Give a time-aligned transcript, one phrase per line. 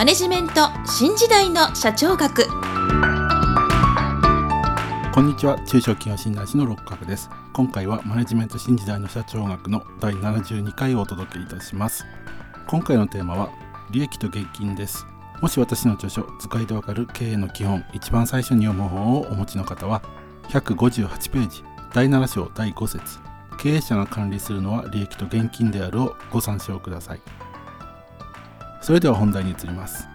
[0.00, 2.46] マネジメント新時代の社長学。
[5.12, 5.60] こんにちは。
[5.66, 7.28] 中小企業診断士の六角です。
[7.52, 12.06] 今回はマネジメント新時代の社長学の第72回をお届けいたします。
[12.66, 13.50] 今回のテーマは
[13.90, 15.04] 利益と現金です。
[15.42, 20.00] もし私の著書図解でわかる経営の基本一番最初に読む本をお持ちの方は
[20.48, 23.18] 158ページ第7章第5節。
[23.58, 27.20] 経営者が管理するのは利益と現金であるをご参照ください。
[28.80, 30.08] それでは本題に移ります。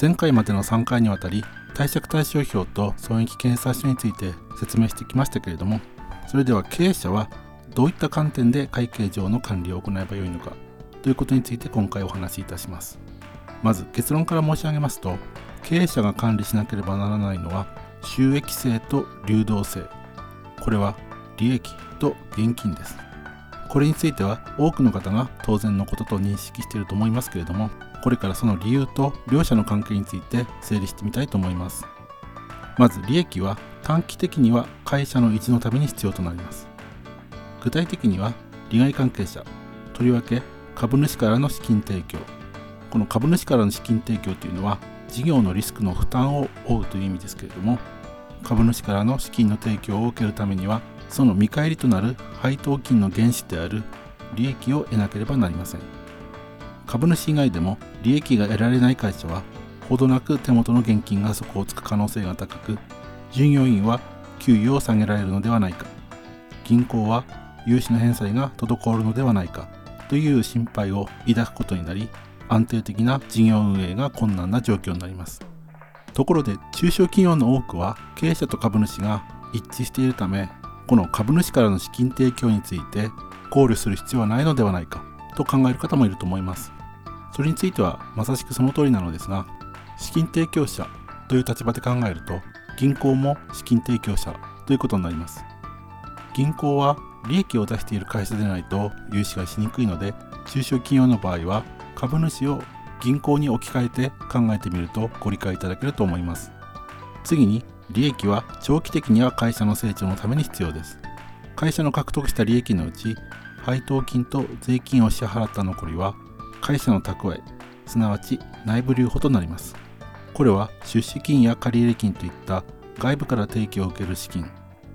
[0.00, 5.80] 前回までの3回にわたり貸借対照表と損益検査書について説明してきましたけれども
[6.26, 7.28] それでは経営者は
[7.74, 10.52] どういった観点で会計上の管理を行えばよいのか
[11.02, 12.98] ということについて今回お話しいたします。
[13.62, 15.16] まず結論から申し上げますと
[15.62, 17.66] 経営者が管理しなければならないのは
[18.02, 19.82] 収益性と流動性。
[20.60, 20.96] これは
[21.36, 23.09] 利益と現金です。
[23.70, 27.70] これについては多くの方が当然のことと認識していると思いますけれども
[28.02, 31.86] これからその理由と両者の関係について整理してみたいと思います。
[32.78, 36.66] まず利益は短期的には会社の維持のために必要となります。
[37.62, 38.32] 具体的には
[38.70, 39.44] 利害関係者
[39.92, 40.42] とりわけ
[40.74, 42.18] 株主からの資金提供。
[42.90, 47.78] この株主からの資金提供というのは事業のリスクの負担を負うという意味ですけれども
[48.42, 50.80] 株主からの資金の提供を受けるためには
[51.10, 53.82] その見返りとなる配当金の原資である
[54.34, 55.80] 利益を得なければなりません。
[56.86, 59.42] 株主以外でも利益が得られない会社は
[59.88, 62.78] ほどなく手元の現金が底をつく可能性が高く
[63.32, 64.00] 従業員は
[64.38, 65.84] 給与を下げられるのではないか。
[66.64, 67.24] 銀行は
[67.66, 69.68] 融資の返済が滞るのではないか。
[70.08, 72.08] という心配を抱くことになり
[72.48, 75.40] 安定的な事業運営が困難な状況になります。
[76.14, 80.48] ところで中小企業の多くは経営者と株主が一致しているため
[80.90, 83.12] この株主からの資金提供について
[83.48, 85.04] 考慮する必要はないのではないか
[85.36, 86.72] と考える方もいると思います。
[87.32, 89.46] それについてはまさしくその通りなのですが
[89.96, 90.88] 資金提供者
[91.28, 92.40] という立場で考えると
[92.76, 94.34] 銀行も資金提供者
[94.66, 95.44] ということになります。
[96.34, 96.96] 銀行は
[97.28, 100.12] 利益を出している会社でないと融資がしにくいので
[100.46, 101.62] 中小企業の場合は
[101.94, 102.64] 株主を
[103.00, 106.50] 銀行に置き換えて考えてみるとご理解いただけると思います。
[107.22, 110.98] 次に利益は長期的には会社の成長のために必要です。
[111.56, 113.16] 会社の獲得した利益のうち
[113.62, 116.14] 配当金と税金を支払った残りは
[116.60, 117.40] 会社の蓄え
[117.86, 119.74] すなわち内部留保となります。
[120.32, 122.64] これは出資金や借入金といった
[122.98, 124.48] 外部から提供を受ける資金。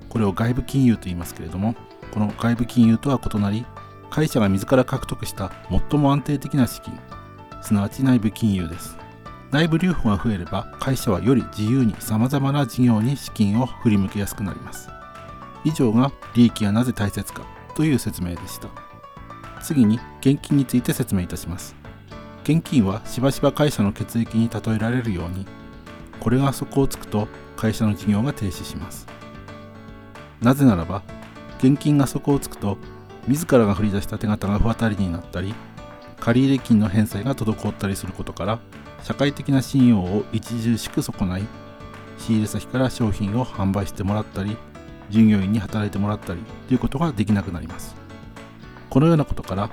[0.09, 1.75] これを外部金融と言いますけれども
[2.11, 3.65] この外部金融とは異なり
[4.09, 5.51] 会社が自ら獲得した
[5.91, 6.97] 最も安定的な資金。
[7.61, 8.97] すなわち内部金融です。
[9.55, 14.89] 内部留保が増えれば会社はより自由にさまざまな事業に資金を振り向けやすくなります。
[15.63, 18.67] 以上が利益がなぜ大切かという説明でした。
[19.61, 21.73] 次に現金について説明いたします。
[22.43, 25.47] 現金はしばしば会社の血液に例えられるように
[26.19, 29.07] これが底をつくと会社の事業が停止します。
[30.41, 31.01] なぜならば
[31.59, 32.77] 現金が底をつくと
[33.29, 35.55] 自らが振り出した手形が不当たりになったり
[36.25, 38.59] 借入金の返済が滞ったりすることから
[39.03, 41.43] 社会的な信用を著しく損ない。
[42.17, 44.57] 仕入れ先から商品を販売してもらったり
[45.11, 47.95] 従業員に働いてもらったりということができなくなります。
[48.89, 49.69] このようなことから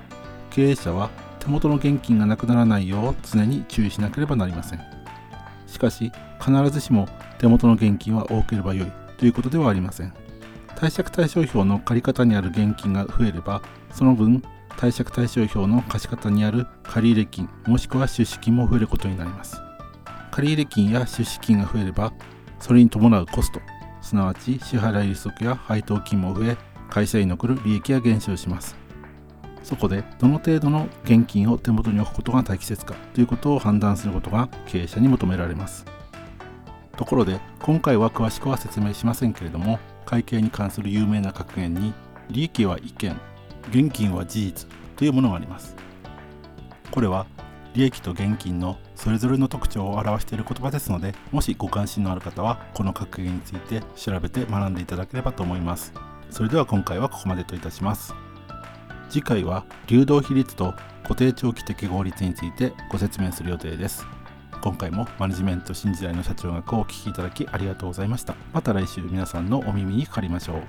[0.50, 1.08] 経営者は
[1.38, 4.80] 手元の現金がなくならないよう常に注意しなければなりません。
[5.66, 7.08] しかし必ずしも
[7.38, 10.12] 手元の現金は多ければ良いということではありません。
[10.76, 13.62] 貸借対照表の借方にある現金が増えれば
[13.94, 14.42] その分
[14.76, 19.60] 貸借対照表の貸方にある借入金もしくは出資金も増えることになります。
[20.30, 22.12] 借入金や出資金が増えれば
[22.58, 23.60] それに伴うコスト
[24.00, 26.56] すなわち支払い利息や配当金も増え
[26.90, 28.76] 会社に残る利益が減少します。
[29.62, 35.84] そこでどの程度の現金を手元に置くことが適切かということを判断することが経営者に求められます。
[36.96, 41.94] ところで今回は詳しくは説明しませんけれども会計に関する有名な格言に
[42.30, 43.16] 利益は意見
[43.70, 45.76] 現金は事実というものがあります。
[46.90, 47.26] これは
[47.74, 55.92] 利益と現金のそれぞれの特徴を表している言葉ですのでもしご関心のある方はこの格言について調べて学んでいただければと思います。
[56.30, 58.14] それでは今回はここまでといたします。
[59.08, 64.06] 次回は流動比率と固定長期的合率についてご説明する予定です。
[64.62, 68.34] 今回もマネジメント新時代の社長学をお聴きいただきありがとうございました。
[68.52, 70.62] また来週皆さんのお耳にかかりましょう。